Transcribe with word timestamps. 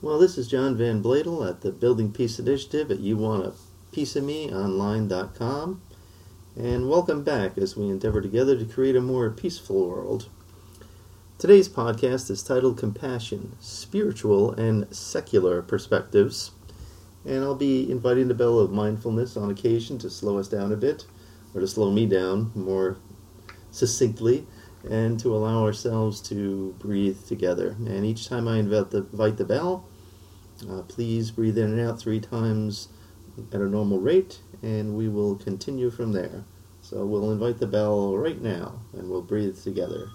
Well, 0.00 0.20
this 0.20 0.38
is 0.38 0.46
John 0.46 0.76
Van 0.76 1.02
Bladel 1.02 1.44
at 1.50 1.62
the 1.62 1.72
Building 1.72 2.12
Peace 2.12 2.38
Initiative 2.38 2.88
at 2.92 3.00
You 3.00 3.16
Want 3.16 3.44
a 3.44 3.52
Piece 3.90 4.14
of 4.14 4.22
Me 4.22 4.48
Online.com. 4.48 5.82
And 6.56 6.88
welcome 6.88 7.24
back 7.24 7.58
as 7.58 7.76
we 7.76 7.88
endeavor 7.88 8.20
together 8.20 8.56
to 8.56 8.64
create 8.64 8.94
a 8.94 9.00
more 9.00 9.28
peaceful 9.28 9.88
world. 9.88 10.28
Today's 11.36 11.68
podcast 11.68 12.30
is 12.30 12.44
titled 12.44 12.78
Compassion 12.78 13.56
Spiritual 13.58 14.52
and 14.52 14.86
Secular 14.94 15.62
Perspectives. 15.62 16.52
And 17.26 17.42
I'll 17.42 17.56
be 17.56 17.90
inviting 17.90 18.28
the 18.28 18.34
bell 18.34 18.60
of 18.60 18.70
mindfulness 18.70 19.36
on 19.36 19.50
occasion 19.50 19.98
to 19.98 20.10
slow 20.10 20.38
us 20.38 20.46
down 20.46 20.70
a 20.70 20.76
bit, 20.76 21.06
or 21.52 21.60
to 21.60 21.66
slow 21.66 21.90
me 21.90 22.06
down 22.06 22.52
more 22.54 22.98
succinctly 23.72 24.46
and 24.88 25.18
to 25.20 25.34
allow 25.34 25.64
ourselves 25.64 26.20
to 26.20 26.74
breathe 26.78 27.24
together. 27.26 27.76
And 27.78 28.04
each 28.04 28.28
time 28.28 28.46
I 28.46 28.58
invite 28.58 28.90
the, 28.90 28.98
invite 28.98 29.36
the 29.36 29.44
bell, 29.44 29.86
uh, 30.68 30.82
please 30.82 31.30
breathe 31.30 31.58
in 31.58 31.78
and 31.78 31.80
out 31.80 32.00
three 32.00 32.20
times 32.20 32.88
at 33.52 33.60
a 33.60 33.68
normal 33.68 34.00
rate, 34.00 34.40
and 34.62 34.96
we 34.96 35.08
will 35.08 35.36
continue 35.36 35.90
from 35.90 36.12
there. 36.12 36.44
So 36.82 37.04
we'll 37.04 37.30
invite 37.30 37.58
the 37.58 37.66
bell 37.66 38.16
right 38.16 38.40
now, 38.40 38.80
and 38.92 39.08
we'll 39.08 39.22
breathe 39.22 39.62
together. 39.62 40.10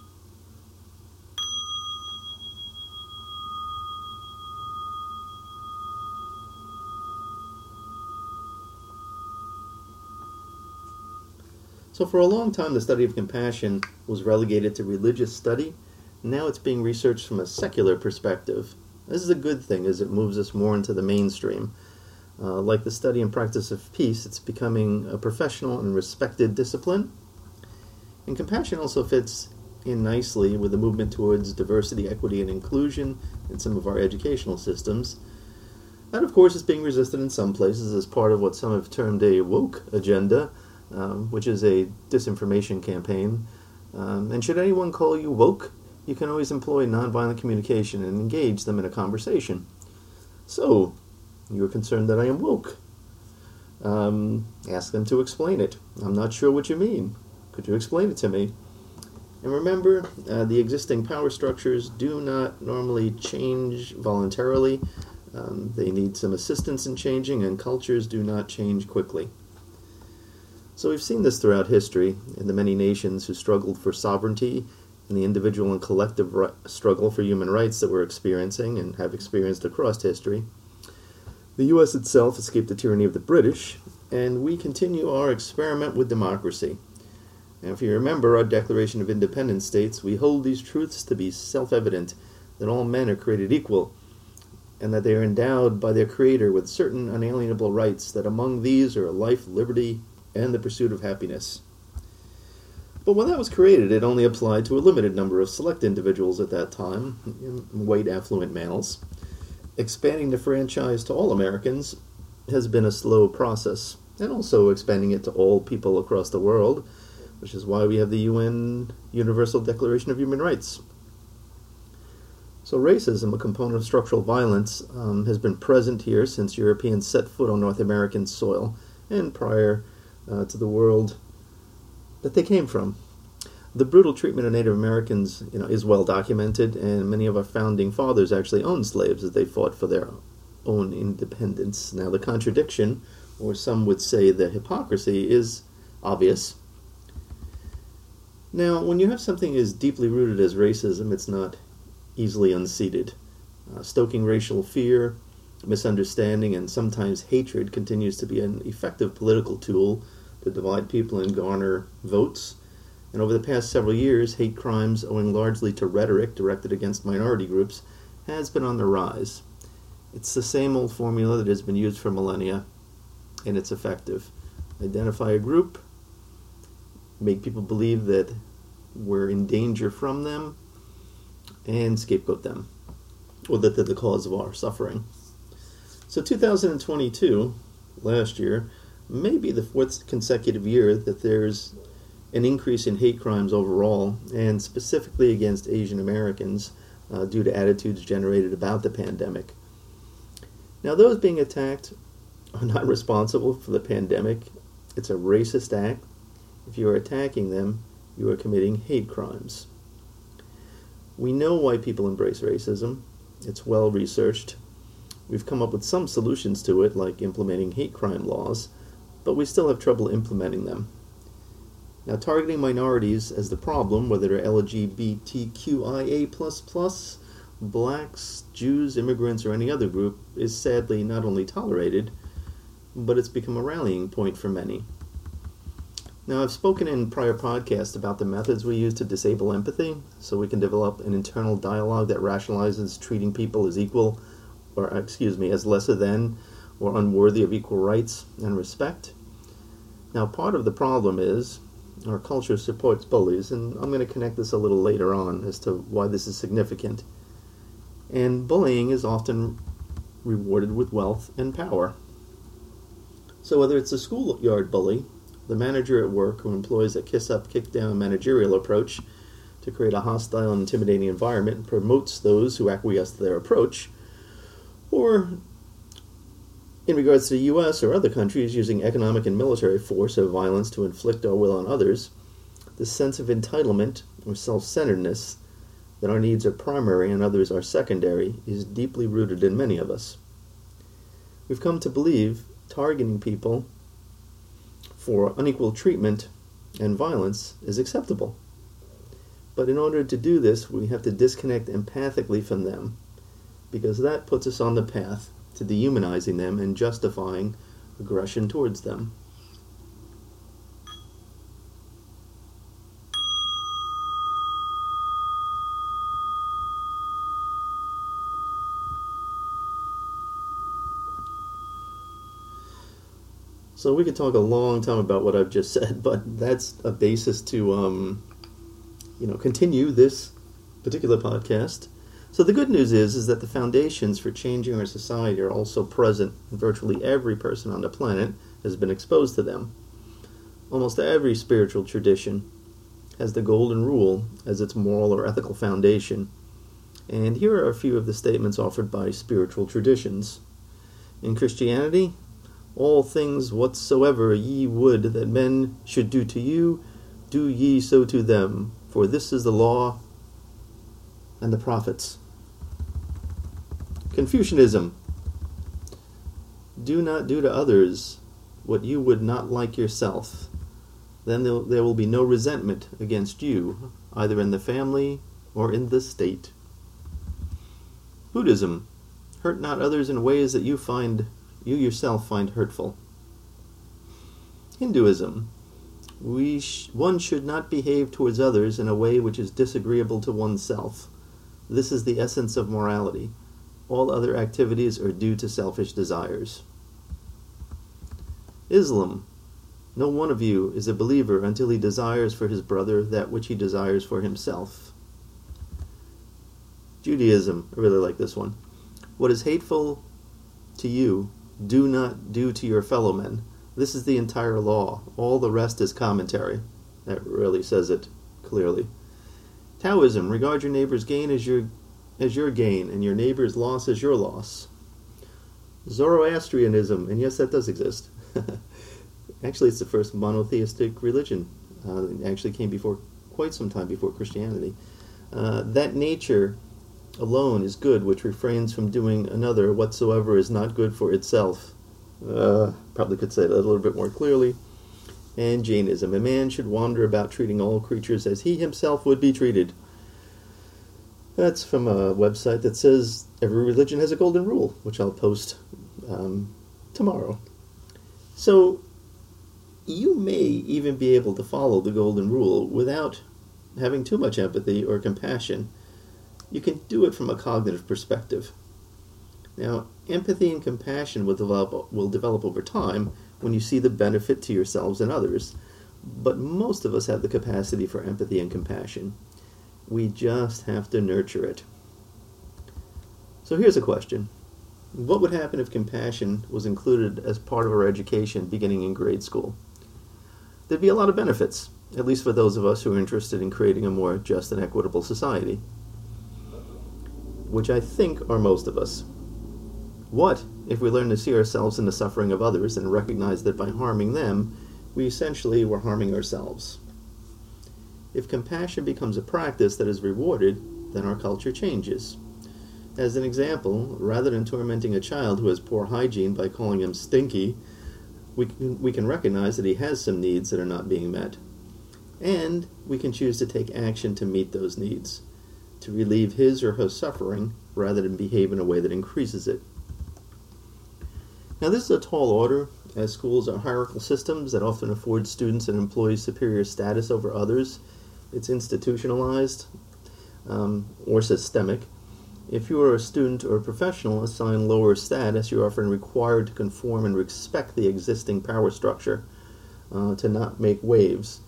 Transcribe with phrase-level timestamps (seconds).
[12.04, 15.74] So, for a long time, the study of compassion was relegated to religious study.
[16.22, 18.76] Now it's being researched from a secular perspective.
[19.08, 21.74] This is a good thing as it moves us more into the mainstream.
[22.38, 27.14] Uh, like the study and practice of peace, it's becoming a professional and respected discipline.
[28.28, 29.48] And compassion also fits
[29.86, 33.18] in nicely with the movement towards diversity, equity, and inclusion
[33.50, 35.16] in some of our educational systems.
[36.12, 38.90] That, of course, is being resisted in some places as part of what some have
[38.90, 40.52] termed a woke agenda
[40.94, 43.48] um, which is a disinformation campaign.
[43.94, 45.72] Um, and should anyone call you woke,
[46.06, 49.66] you can always employ nonviolent communication and engage them in a conversation.
[50.46, 50.94] So,
[51.52, 52.78] you're concerned that I am woke.
[53.84, 55.78] Um, ask them to explain it.
[56.02, 57.16] I'm not sure what you mean.
[57.52, 58.54] Could you explain it to me?
[59.44, 64.80] And remember, uh, the existing power structures do not normally change voluntarily.
[65.34, 69.30] Um, they need some assistance in changing, and cultures do not change quickly.
[70.76, 74.66] So we've seen this throughout history in the many nations who struggled for sovereignty
[75.08, 76.34] and the individual and collective
[76.66, 80.44] struggle for human rights that we're experiencing and have experienced across history.
[81.58, 81.94] The U.S.
[81.94, 83.78] itself escaped the tyranny of the British,
[84.12, 86.78] and we continue our experiment with democracy.
[87.62, 91.30] And if you remember our Declaration of Independence states, we hold these truths to be
[91.30, 92.16] self evident
[92.58, 93.94] that all men are created equal,
[94.82, 98.98] and that they are endowed by their Creator with certain unalienable rights, that among these
[98.98, 100.02] are life, liberty,
[100.36, 101.62] and the pursuit of happiness.
[103.06, 106.40] But when that was created, it only applied to a limited number of select individuals
[106.40, 107.14] at that time,
[107.72, 109.04] white affluent males.
[109.78, 111.98] Expanding the franchise to all Americans
[112.50, 116.88] has been a slow process, and also expanding it to all people across the world,
[117.40, 120.82] which is why we have the UN Universal Declaration of Human Rights.
[122.64, 127.28] So, racism, a component of structural violence, um, has been present here since Europeans set
[127.28, 128.78] foot on North American soil
[129.10, 129.84] and prior
[130.32, 131.18] uh, to the world
[132.22, 132.96] that they came from.
[133.76, 137.44] The brutal treatment of Native Americans, you know, is well documented, and many of our
[137.44, 140.10] founding fathers actually owned slaves as they fought for their
[140.66, 141.92] own independence.
[141.92, 143.02] Now, the contradiction,
[143.40, 145.64] or some would say the hypocrisy, is
[146.04, 146.56] obvious.
[148.52, 151.58] Now, when you have something as deeply rooted as racism, it's not
[152.16, 153.14] easily unseated.
[153.76, 155.16] Uh, stoking racial fear,
[155.66, 160.04] misunderstanding, and sometimes hatred continues to be an effective political tool
[160.44, 162.56] to divide people and garner votes.
[163.12, 167.46] And over the past several years, hate crimes, owing largely to rhetoric directed against minority
[167.46, 167.84] groups,
[168.28, 169.44] has been on the rise.
[170.14, 172.66] It's the same old formula that has been used for millennia,
[173.46, 174.32] and it's effective.
[174.82, 175.78] Identify a group,
[177.20, 178.34] make people believe that
[178.96, 180.58] we're in danger from them,
[181.66, 182.68] and scapegoat them,
[183.48, 185.06] or that they're the cause of our suffering.
[186.14, 187.56] So 2022,
[188.04, 188.70] last year,
[189.10, 191.74] may be the fourth consecutive year that there's
[192.32, 196.74] an increase in hate crimes overall, and specifically against Asian Americans
[197.12, 199.54] uh, due to attitudes generated about the pandemic.
[200.84, 201.94] Now, those being attacked
[202.54, 204.44] are not responsible for the pandemic.
[204.96, 206.04] It's a racist act.
[206.68, 207.84] If you are attacking them,
[208.16, 209.66] you are committing hate crimes.
[211.18, 213.02] We know why people embrace racism.
[213.48, 214.58] It's well researched.
[215.34, 218.68] We've come up with some solutions to it, like implementing hate crime laws,
[219.24, 220.90] but we still have trouble implementing them.
[222.06, 226.30] Now, targeting minorities as the problem, whether they're LGBTQIA,
[227.60, 232.12] blacks, Jews, immigrants, or any other group, is sadly not only tolerated,
[232.96, 234.86] but it's become a rallying point for many.
[236.28, 240.38] Now, I've spoken in prior podcasts about the methods we use to disable empathy so
[240.38, 244.20] we can develop an internal dialogue that rationalizes treating people as equal
[244.76, 246.38] or uh, excuse me, as lesser than
[246.80, 249.14] or unworthy of equal rights and respect.
[250.14, 251.60] Now, part of the problem is
[252.08, 255.60] our culture supports bullies, and I'm going to connect this a little later on as
[255.60, 257.04] to why this is significant.
[258.12, 259.60] And bullying is often
[260.24, 261.96] rewarded with wealth and power.
[263.42, 265.06] So, whether it's a schoolyard bully,
[265.48, 269.02] the manager at work who employs a kiss up, kick down managerial approach
[269.62, 273.90] to create a hostile and intimidating environment and promotes those who acquiesce to their approach,
[274.94, 275.40] or
[276.86, 280.70] in regards to the US or other countries using economic and military force or violence
[280.70, 282.12] to inflict our will on others,
[282.78, 285.38] the sense of entitlement or self centeredness
[286.00, 289.90] that our needs are primary and others are secondary is deeply rooted in many of
[289.90, 290.18] us.
[291.48, 293.66] We've come to believe targeting people
[294.96, 296.28] for unequal treatment
[296.80, 298.36] and violence is acceptable.
[299.56, 302.98] But in order to do this, we have to disconnect empathically from them
[303.74, 307.56] because that puts us on the path to dehumanizing them and justifying
[308.00, 309.12] aggression towards them.
[323.76, 326.92] So we could talk a long time about what I've just said, but that's a
[326.92, 328.24] basis to, um,
[329.20, 330.32] you know, continue this
[330.84, 331.88] particular podcast.
[332.34, 335.84] So the good news is, is that the foundations for changing our society are also
[335.84, 338.34] present, and virtually every person on the planet
[338.64, 339.76] has been exposed to them.
[340.72, 342.50] Almost every spiritual tradition
[343.20, 346.32] has the golden rule as its moral or ethical foundation.
[347.08, 350.40] And here are a few of the statements offered by spiritual traditions.
[351.22, 352.14] In Christianity,
[352.76, 356.84] all things whatsoever ye would that men should do to you,
[357.30, 360.00] do ye so to them, for this is the law
[361.40, 362.18] and the prophets.
[364.14, 364.96] Confucianism.
[366.82, 368.20] Do not do to others
[368.64, 370.48] what you would not like yourself.
[371.26, 375.20] Then there will be no resentment against you, either in the family
[375.56, 376.52] or in the state.
[378.34, 378.88] Buddhism.
[379.42, 381.26] Hurt not others in ways that you find
[381.64, 382.96] you yourself find hurtful.
[384.80, 385.50] Hinduism.
[386.22, 390.32] We sh- one should not behave towards others in a way which is disagreeable to
[390.32, 391.08] oneself.
[391.70, 393.32] This is the essence of morality.
[393.90, 396.64] All other activities are due to selfish desires.
[398.70, 399.26] Islam.
[399.96, 403.48] No one of you is a believer until he desires for his brother that which
[403.48, 404.92] he desires for himself.
[407.04, 407.70] Judaism.
[407.76, 408.56] I really like this one.
[409.18, 410.04] What is hateful
[410.80, 411.30] to you
[411.66, 413.44] do not do to your fellow men.
[413.76, 415.02] This is the entire law.
[415.18, 416.62] All the rest is commentary.
[417.06, 418.08] That really says it
[418.42, 418.88] clearly.
[419.80, 421.70] Taoism, regard your neighbor's gain as your
[422.20, 424.68] as your gain and your neighbor's loss as your loss.
[425.90, 428.10] Zoroastrianism, and yes, that does exist.
[429.44, 431.50] actually, it's the first monotheistic religion.
[431.86, 433.00] Uh, it actually came before
[433.34, 434.74] quite some time before Christianity.
[435.32, 436.58] Uh, that nature
[437.20, 441.74] alone is good, which refrains from doing another whatsoever is not good for itself.
[442.28, 444.56] Uh, probably could say that a little bit more clearly.
[445.36, 446.14] And Jainism.
[446.14, 449.74] A man should wander about treating all creatures as he himself would be treated.
[451.36, 455.58] That's from a website that says every religion has a golden rule, which I'll post
[456.10, 456.54] um,
[456.94, 457.40] tomorrow.
[458.36, 458.82] So,
[459.86, 463.22] you may even be able to follow the golden rule without
[463.80, 465.70] having too much empathy or compassion
[466.54, 468.52] you can do it from a cognitive perspective.
[469.58, 474.42] Now, empathy and compassion will develop, will develop over time when you see the benefit
[474.44, 475.56] to yourselves and others,
[476.04, 479.16] but most of us have the capacity for empathy and compassion.
[479.88, 481.64] We just have to nurture it.
[483.44, 484.30] So here's a question
[484.94, 489.24] What would happen if compassion was included as part of our education beginning in grade
[489.24, 489.56] school?
[490.68, 493.42] There'd be a lot of benefits, at least for those of us who are interested
[493.42, 495.60] in creating a more just and equitable society
[497.54, 499.04] which I think are most of us.
[500.10, 503.56] What if we learn to see ourselves in the suffering of others and recognize that
[503.56, 504.58] by harming them,
[504.96, 506.80] we essentially were harming ourselves?
[508.14, 510.62] If compassion becomes a practice that is rewarded,
[510.94, 512.18] then our culture changes.
[512.98, 516.94] As an example, rather than tormenting a child who has poor hygiene by calling him
[516.94, 517.56] stinky,
[518.36, 521.38] we can, we can recognize that he has some needs that are not being met.
[522.22, 525.24] And we can choose to take action to meet those needs
[525.84, 529.62] to relieve his or her suffering rather than behave in a way that increases it.
[531.60, 535.68] Now, this is a tall order, as schools are hierarchical systems that often afford students
[535.68, 537.80] and employees superior status over others.
[538.34, 539.66] It's institutionalized
[540.48, 541.82] um, or systemic.
[542.52, 546.54] If you are a student or a professional assigned lower status, you're often required to
[546.54, 549.24] conform and respect the existing power structure
[549.92, 551.42] uh, to not make waves.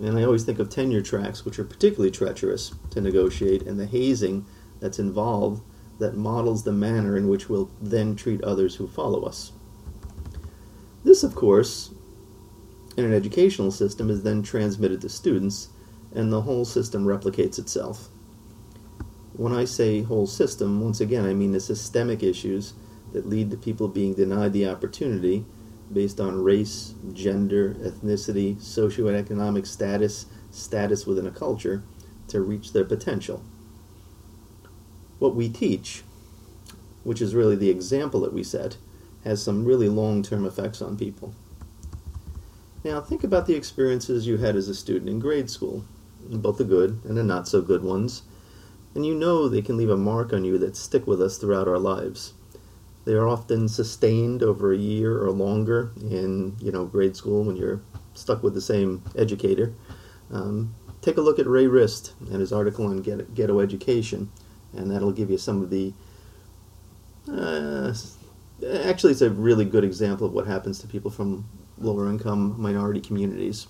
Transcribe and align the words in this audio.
And 0.00 0.18
I 0.18 0.24
always 0.24 0.44
think 0.44 0.58
of 0.58 0.70
tenure 0.70 1.02
tracks, 1.02 1.44
which 1.44 1.58
are 1.58 1.64
particularly 1.64 2.10
treacherous 2.10 2.72
to 2.90 3.00
negotiate, 3.00 3.62
and 3.62 3.78
the 3.78 3.86
hazing 3.86 4.46
that's 4.80 4.98
involved 4.98 5.62
that 5.98 6.16
models 6.16 6.62
the 6.62 6.72
manner 6.72 7.16
in 7.16 7.28
which 7.28 7.48
we'll 7.48 7.70
then 7.80 8.14
treat 8.14 8.42
others 8.44 8.76
who 8.76 8.86
follow 8.86 9.22
us. 9.22 9.52
This, 11.04 11.24
of 11.24 11.34
course, 11.34 11.92
in 12.96 13.04
an 13.04 13.12
educational 13.12 13.70
system 13.70 14.08
is 14.08 14.22
then 14.22 14.42
transmitted 14.42 15.00
to 15.00 15.08
students, 15.08 15.68
and 16.18 16.32
the 16.32 16.42
whole 16.42 16.64
system 16.64 17.04
replicates 17.04 17.60
itself. 17.60 18.08
When 19.34 19.52
I 19.52 19.66
say 19.66 20.02
whole 20.02 20.26
system, 20.26 20.80
once 20.80 21.00
again, 21.00 21.24
I 21.24 21.32
mean 21.32 21.52
the 21.52 21.60
systemic 21.60 22.24
issues 22.24 22.74
that 23.12 23.28
lead 23.28 23.52
to 23.52 23.56
people 23.56 23.86
being 23.86 24.14
denied 24.14 24.52
the 24.52 24.66
opportunity 24.68 25.44
based 25.92 26.18
on 26.18 26.42
race, 26.42 26.94
gender, 27.12 27.74
ethnicity, 27.74 28.56
socioeconomic 28.56 29.64
status, 29.64 30.26
status 30.50 31.06
within 31.06 31.24
a 31.24 31.30
culture 31.30 31.84
to 32.26 32.40
reach 32.40 32.72
their 32.72 32.84
potential. 32.84 33.44
What 35.20 35.36
we 35.36 35.48
teach, 35.48 36.02
which 37.04 37.22
is 37.22 37.32
really 37.32 37.54
the 37.54 37.70
example 37.70 38.20
that 38.22 38.32
we 38.32 38.42
set, 38.42 38.76
has 39.22 39.40
some 39.40 39.64
really 39.64 39.88
long 39.88 40.24
term 40.24 40.44
effects 40.44 40.82
on 40.82 40.96
people. 40.96 41.32
Now, 42.82 43.00
think 43.00 43.22
about 43.22 43.46
the 43.46 43.54
experiences 43.54 44.26
you 44.26 44.38
had 44.38 44.56
as 44.56 44.68
a 44.68 44.74
student 44.74 45.08
in 45.08 45.20
grade 45.20 45.48
school, 45.48 45.84
both 46.30 46.58
the 46.58 46.64
good 46.64 47.00
and 47.04 47.16
the 47.16 47.22
not 47.22 47.48
so 47.48 47.60
good 47.60 47.82
ones, 47.82 48.22
and 48.94 49.04
you 49.04 49.14
know 49.14 49.48
they 49.48 49.62
can 49.62 49.76
leave 49.76 49.90
a 49.90 49.96
mark 49.96 50.32
on 50.32 50.44
you 50.44 50.58
that 50.58 50.76
stick 50.76 51.06
with 51.06 51.20
us 51.20 51.38
throughout 51.38 51.68
our 51.68 51.78
lives. 51.78 52.34
They 53.04 53.14
are 53.14 53.26
often 53.26 53.68
sustained 53.68 54.42
over 54.42 54.72
a 54.72 54.76
year 54.76 55.22
or 55.22 55.30
longer 55.30 55.92
in, 55.98 56.56
you 56.60 56.70
know, 56.70 56.84
grade 56.84 57.16
school 57.16 57.42
when 57.42 57.56
you're 57.56 57.80
stuck 58.12 58.42
with 58.42 58.52
the 58.52 58.60
same 58.60 59.02
educator. 59.16 59.72
Um, 60.30 60.74
take 61.00 61.16
a 61.16 61.22
look 61.22 61.38
at 61.38 61.46
Ray 61.46 61.66
Rist 61.66 62.12
and 62.20 62.40
his 62.40 62.52
article 62.52 62.86
on 62.86 63.00
ghetto 63.00 63.60
education, 63.60 64.30
and 64.74 64.90
that'll 64.90 65.12
give 65.12 65.30
you 65.30 65.38
some 65.38 65.62
of 65.62 65.70
the. 65.70 65.94
Uh, 67.30 67.94
actually, 68.84 69.12
it's 69.12 69.22
a 69.22 69.30
really 69.30 69.64
good 69.64 69.84
example 69.84 70.26
of 70.26 70.34
what 70.34 70.46
happens 70.46 70.78
to 70.80 70.86
people 70.86 71.10
from 71.10 71.48
lower 71.78 72.10
income 72.10 72.60
minority 72.60 73.00
communities. 73.00 73.68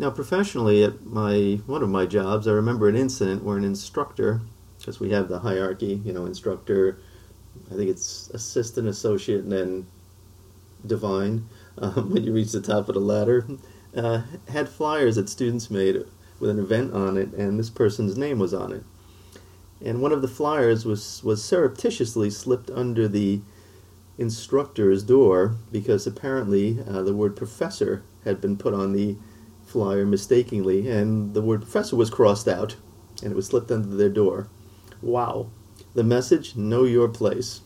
Now, 0.00 0.08
professionally, 0.08 0.82
at 0.82 1.04
my 1.04 1.60
one 1.66 1.82
of 1.82 1.90
my 1.90 2.06
jobs, 2.06 2.48
I 2.48 2.52
remember 2.52 2.88
an 2.88 2.96
incident 2.96 3.44
where 3.44 3.58
an 3.58 3.64
instructor, 3.64 4.40
because 4.78 4.98
we 4.98 5.10
have 5.10 5.28
the 5.28 5.40
hierarchy, 5.40 6.00
you 6.02 6.14
know, 6.14 6.24
instructor, 6.24 6.98
I 7.70 7.74
think 7.74 7.90
it's 7.90 8.30
assistant, 8.30 8.88
associate, 8.88 9.42
and 9.42 9.52
then 9.52 9.86
divine 10.86 11.50
um, 11.78 12.14
when 12.14 12.24
you 12.24 12.32
reach 12.32 12.52
the 12.52 12.62
top 12.62 12.88
of 12.88 12.94
the 12.94 13.00
ladder. 13.00 13.46
Uh, 13.94 14.22
had 14.48 14.70
flyers 14.70 15.16
that 15.16 15.28
students 15.28 15.70
made 15.70 16.02
with 16.38 16.48
an 16.48 16.58
event 16.58 16.94
on 16.94 17.18
it, 17.18 17.34
and 17.34 17.58
this 17.58 17.68
person's 17.68 18.16
name 18.16 18.38
was 18.38 18.54
on 18.54 18.72
it. 18.72 18.84
And 19.84 20.00
one 20.00 20.12
of 20.12 20.22
the 20.22 20.28
flyers 20.28 20.86
was, 20.86 21.22
was 21.22 21.44
surreptitiously 21.44 22.30
slipped 22.30 22.70
under 22.70 23.06
the 23.06 23.42
instructor's 24.16 25.02
door 25.02 25.56
because 25.70 26.06
apparently 26.06 26.78
uh, 26.88 27.02
the 27.02 27.12
word 27.12 27.36
professor 27.36 28.02
had 28.24 28.40
been 28.40 28.56
put 28.56 28.72
on 28.72 28.94
the 28.94 29.16
flyer 29.70 30.04
mistakenly, 30.04 30.88
and 30.90 31.32
the 31.32 31.42
word 31.42 31.62
professor 31.62 31.96
was 31.96 32.10
crossed 32.10 32.48
out, 32.48 32.76
and 33.22 33.32
it 33.32 33.36
was 33.36 33.46
slipped 33.46 33.70
under 33.70 33.96
their 33.96 34.08
door. 34.08 34.48
Wow. 35.00 35.48
The 35.94 36.04
message 36.04 36.56
know 36.56 36.84
your 36.84 37.08
place. 37.08 37.62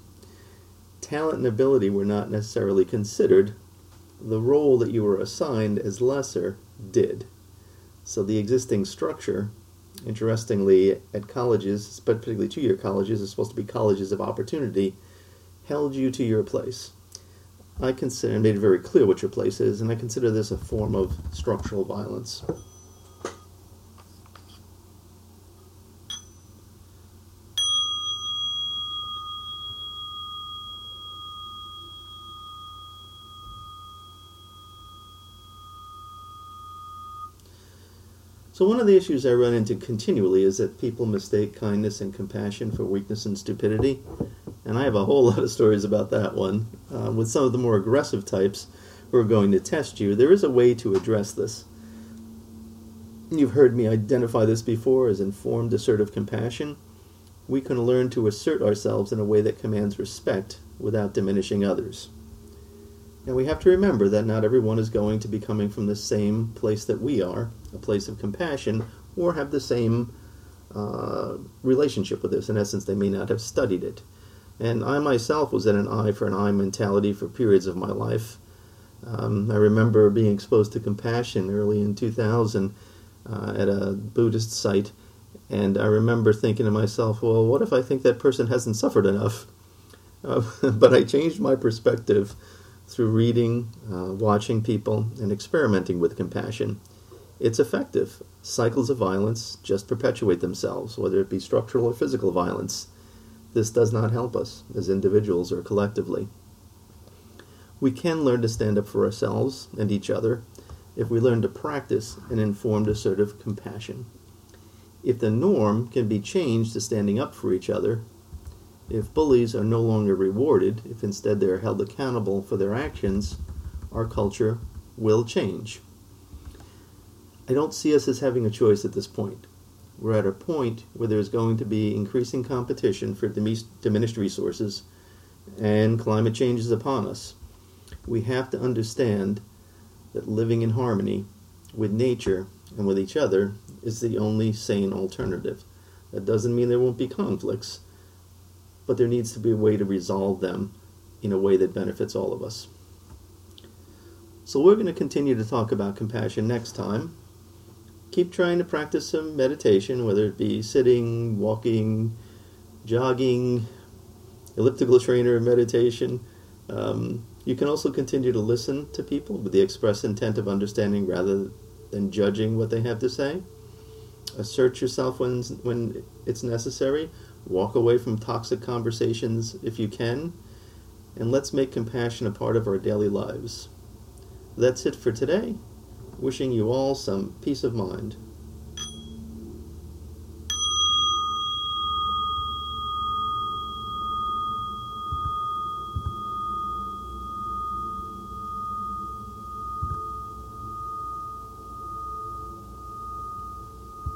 Talent 1.01 1.39
and 1.39 1.47
ability 1.47 1.91
were 1.91 2.07
not 2.07 2.31
necessarily 2.31 2.85
considered. 2.85 3.55
The 4.19 4.41
role 4.41 4.79
that 4.79 4.91
you 4.91 5.05
were 5.05 5.19
assigned 5.19 5.79
as 5.79 6.01
lesser 6.01 6.57
did. 6.91 7.27
So 8.05 8.23
the 8.23 8.39
existing 8.39 8.87
structure, 8.87 9.51
interestingly, 10.07 11.03
at 11.13 11.29
colleges, 11.29 12.01
particularly 12.01 12.49
two 12.49 12.63
year 12.63 12.77
colleges, 12.77 13.21
are 13.21 13.27
supposed 13.27 13.51
to 13.51 13.57
be 13.57 13.65
colleges 13.65 14.13
of 14.13 14.21
opportunity, 14.21 14.95
held 15.67 15.95
you 15.95 16.11
to 16.11 16.25
your 16.25 16.43
place. 16.43 16.94
I 17.81 17.93
consider, 17.93 18.39
made 18.41 18.55
it 18.55 18.61
very 18.61 18.79
clear 18.79 19.05
what 19.05 19.21
your 19.21 19.31
place 19.31 19.61
is, 19.61 19.81
and 19.81 19.91
I 19.91 19.95
consider 19.95 20.31
this 20.31 20.51
a 20.51 20.57
form 20.57 20.95
of 20.95 21.19
structural 21.33 21.85
violence. 21.85 22.43
So 38.53 38.69
one 38.69 38.79
of 38.79 38.87
the 38.87 38.97
issues 38.97 39.27
I 39.27 39.33
run 39.33 39.53
into 39.53 39.75
continually 39.75 40.45
is 40.45 40.59
that 40.59 40.81
people 40.81 41.07
mistake 41.07 41.57
kindness 41.57 42.01
and 42.01 42.15
compassion 42.15 42.71
for 42.71 42.85
weakness 42.85 43.27
and 43.27 43.37
stupidity, 43.37 44.01
and 44.65 44.79
I 44.79 44.85
have 44.85 44.95
a 44.95 45.05
whole 45.05 45.27
lot 45.27 45.39
of 45.39 45.51
stories 45.51 45.85
about 45.85 46.11
that 46.11 46.35
one. 46.35 46.67
Uh, 46.93 47.13
with 47.13 47.29
some 47.29 47.45
of 47.45 47.53
the 47.53 47.59
more 47.59 47.77
aggressive 47.77 48.25
types 48.25 48.67
who 49.11 49.19
are 49.19 49.25
going 49.25 49.53
to 49.53 49.61
test 49.61 50.01
you, 50.01 50.15
there 50.15 50.33
is 50.33 50.43
a 50.43 50.51
way 50.51 50.75
to 50.75 50.95
address 50.95 51.33
this. 51.33 51.65
You've 53.31 53.53
heard 53.53 53.77
me 53.77 53.89
identify 53.89 54.45
this 54.45 54.63
before 54.63 55.09
as 55.09 55.21
informed 55.21 55.73
assertive 55.73 56.13
compassion. 56.13 56.77
We 57.49 57.61
can 57.61 57.83
learn 57.83 58.11
to 58.11 58.27
assert 58.27 58.63
ourselves 58.63 59.13
in 59.13 59.21
a 59.21 59.25
way 59.25 59.41
that 59.43 59.59
commands 59.59 59.99
respect 59.99 60.61
without 60.79 61.15
diminishing 61.15 61.65
others. 61.65 62.09
Now 63.27 63.35
we 63.35 63.47
have 63.47 63.61
to 63.61 63.71
remember 63.71 64.09
that 64.11 64.27
not 64.27 64.45
everyone 64.45 64.79
is 64.79 64.91
going 64.91 65.19
to 65.21 65.29
be 65.29 65.41
coming 65.41 65.71
from 65.71 65.87
the 65.87 65.97
same 65.97 66.49
place 66.55 66.85
that 66.85 67.01
we 67.01 67.23
are, 67.23 67.51
a 67.75 67.79
place 67.79 68.09
of 68.09 68.19
compassion, 68.19 68.85
or 69.17 69.35
have 69.35 69.51
the 69.51 69.61
same 69.61 70.13
uh, 70.75 71.37
relationship 71.63 72.23
with 72.23 72.33
this. 72.33 72.49
In 72.49 72.59
essence, 72.59 72.85
they 72.85 72.95
may 72.95 73.09
not 73.09 73.29
have 73.31 73.41
studied 73.41 73.85
it. 73.85 74.03
And 74.61 74.85
I 74.85 74.99
myself 74.99 75.53
was 75.53 75.67
in 75.67 75.77
an 75.77 75.89
eye 75.89 76.13
for 76.13 76.27
an 76.27 76.35
eye 76.35 76.53
mentality 76.53 77.13
for 77.13 77.29
periods 77.29 77.67
of 77.67 77.77
my 77.77 77.89
life. 77.89 78.39
Um, 79.07 79.51
I 79.51 79.57
remember 79.57 80.09
being 80.11 80.33
exposed 80.33 80.73
to 80.73 80.81
compassion 80.81 81.51
early 81.51 81.81
in 81.81 81.95
2000 81.95 82.75
uh, 83.31 83.55
at 83.57 83.69
a 83.69 83.93
Buddhist 83.93 84.53
site, 84.53 84.93
and 85.51 85.77
I 85.77 85.87
remember 85.87 86.33
thinking 86.33 86.67
to 86.67 86.71
myself, 86.71 87.23
well, 87.23 87.45
what 87.47 87.63
if 87.63 87.73
I 87.73 87.83
think 87.83 88.03
that 88.03 88.19
person 88.19 88.47
hasn't 88.47 88.77
suffered 88.77 89.07
enough? 89.07 89.47
Uh, 90.27 90.41
but 90.71 90.95
I 90.95 91.05
changed 91.05 91.39
my 91.39 91.55
perspective 91.55 92.35
through 92.87 93.11
reading, 93.11 93.69
uh, 93.93 94.15
watching 94.15 94.63
people, 94.63 95.11
and 95.21 95.31
experimenting 95.31 96.01
with 96.01 96.17
compassion. 96.17 96.81
It's 97.39 97.59
effective. 97.59 98.23
Cycles 98.41 98.89
of 98.89 98.97
violence 98.97 99.59
just 99.63 99.87
perpetuate 99.87 100.41
themselves, 100.41 100.97
whether 100.97 101.21
it 101.21 101.29
be 101.29 101.39
structural 101.39 101.85
or 101.85 101.93
physical 101.93 102.31
violence. 102.31 102.89
This 103.55 103.71
does 103.71 103.93
not 103.93 104.11
help 104.11 104.37
us 104.37 104.65
as 104.77 104.89
individuals 104.89 105.53
or 105.53 105.63
collectively. 105.63 106.29
We 107.81 107.93
can 107.93 108.25
learn 108.25 108.43
to 108.43 108.49
stand 108.49 108.77
up 108.79 108.87
for 108.87 109.05
ourselves 109.05 109.69
and 109.79 109.91
each 109.91 110.11
other 110.11 110.43
if 110.97 111.09
we 111.09 111.21
learn 111.21 111.43
to 111.43 111.49
practice 111.49 112.19
an 112.31 112.39
informed 112.39 112.89
assertive 112.89 113.41
compassion. 113.41 114.07
If 115.03 115.19
the 115.19 115.31
norm 115.31 115.89
can 115.89 116.09
be 116.09 116.21
changed 116.21 116.73
to 116.73 116.81
standing 116.81 117.19
up 117.19 117.35
for 117.35 117.53
each 117.53 117.71
other, 117.71 118.03
if 118.91 119.15
bullies 119.15 119.55
are 119.55 119.65
no 119.65 119.81
longer 119.81 120.15
rewarded, 120.15 120.83
if 120.85 121.03
instead 121.03 121.41
they 121.41 121.47
are 121.47 121.59
held 121.59 121.81
accountable 121.81 122.43
for 122.43 122.57
their 122.57 122.75
actions, 122.75 123.39
our 123.93 124.05
culture 124.05 124.59
will 124.97 125.25
change. 125.25 125.81
I 127.49 127.53
don't 127.53 127.75
see 127.75 127.95
us 127.95 128.09
as 128.09 128.21
having 128.21 128.47
a 128.47 128.51
choice 128.51 128.85
at 128.85 128.93
this 128.93 129.07
point. 129.07 129.47
We're 129.99 130.19
at 130.19 130.27
a 130.27 130.33
point 130.33 130.85
where 130.93 131.09
there's 131.09 131.29
going 131.29 131.57
to 131.59 131.65
be 131.65 131.95
increasing 131.95 132.45
competition 132.45 133.15
for 133.15 133.29
diminished 133.29 134.17
resources, 134.17 134.83
and 135.61 135.99
climate 135.99 136.35
change 136.35 136.61
is 136.61 136.71
upon 136.71 137.07
us. 137.07 137.35
We 138.07 138.23
have 138.23 138.51
to 138.51 138.61
understand 138.61 139.41
that 140.13 140.29
living 140.29 140.63
in 140.63 140.71
harmony 140.71 141.27
with 141.73 141.93
nature 141.93 142.47
and 142.77 142.87
with 142.87 142.99
each 142.99 143.17
other 143.17 143.55
is 143.83 144.01
the 144.01 144.19
only 144.19 144.53
sane 144.53 144.93
alternative. 144.93 145.65
That 146.13 146.25
doesn't 146.25 146.55
mean 146.55 146.69
there 146.69 146.81
won't 146.81 146.99
be 146.99 147.09
conflicts 147.09 147.81
but 148.87 148.97
there 148.97 149.09
needs 149.09 149.33
to 149.33 149.39
be 149.39 149.51
a 149.51 149.57
way 149.57 149.77
to 149.77 149.85
resolve 149.85 150.41
them 150.41 150.75
in 151.23 151.33
a 151.33 151.39
way 151.39 151.57
that 151.57 151.73
benefits 151.73 152.15
all 152.15 152.33
of 152.33 152.43
us. 152.43 152.69
So 154.45 154.61
we're 154.61 154.75
going 154.75 154.87
to 154.87 154.93
continue 154.93 155.35
to 155.35 155.45
talk 155.45 155.73
about 155.73 155.97
compassion 155.97 156.47
next 156.47 156.73
time. 156.73 157.17
Keep 158.15 158.31
trying 158.31 158.59
to 158.59 158.65
practice 158.65 159.09
some 159.09 159.37
meditation, 159.37 160.07
whether 160.07 160.27
it 160.27 160.39
be 160.39 160.63
sitting, 160.63 161.37
walking, 161.41 162.17
jogging, 162.85 163.67
elliptical 164.57 165.01
trainer 165.01 165.41
meditation. 165.41 166.21
Um, 166.69 167.27
you 167.45 167.57
can 167.57 167.67
also 167.67 167.91
continue 167.91 168.31
to 168.31 168.39
listen 168.39 168.89
to 168.93 169.03
people 169.03 169.39
with 169.39 169.53
the 169.53 169.61
express 169.61 170.05
intent 170.05 170.39
of 170.39 170.47
understanding 170.47 171.09
rather 171.09 171.51
than 171.91 172.13
judging 172.13 172.57
what 172.57 172.71
they 172.71 172.83
have 172.83 173.01
to 173.01 173.09
say. 173.09 173.43
Assert 174.39 174.81
yourself 174.81 175.19
when, 175.19 175.43
when 175.65 176.05
it's 176.25 176.45
necessary 176.45 177.11
Walk 177.47 177.75
away 177.75 177.99
from 177.99 178.17
toxic 178.17 178.63
conversations 178.63 179.57
if 179.63 179.79
you 179.79 179.87
can, 179.87 180.33
and 181.15 181.31
let's 181.31 181.53
make 181.53 181.73
compassion 181.73 182.27
a 182.27 182.31
part 182.31 182.57
of 182.57 182.67
our 182.67 182.79
daily 182.79 183.09
lives. 183.09 183.69
That's 184.57 184.87
it 184.87 184.97
for 184.97 185.13
today. 185.13 185.57
Wishing 186.19 186.53
you 186.53 186.69
all 186.69 186.95
some 186.95 187.35
peace 187.43 187.65
of 187.65 187.75
mind. 187.75 188.17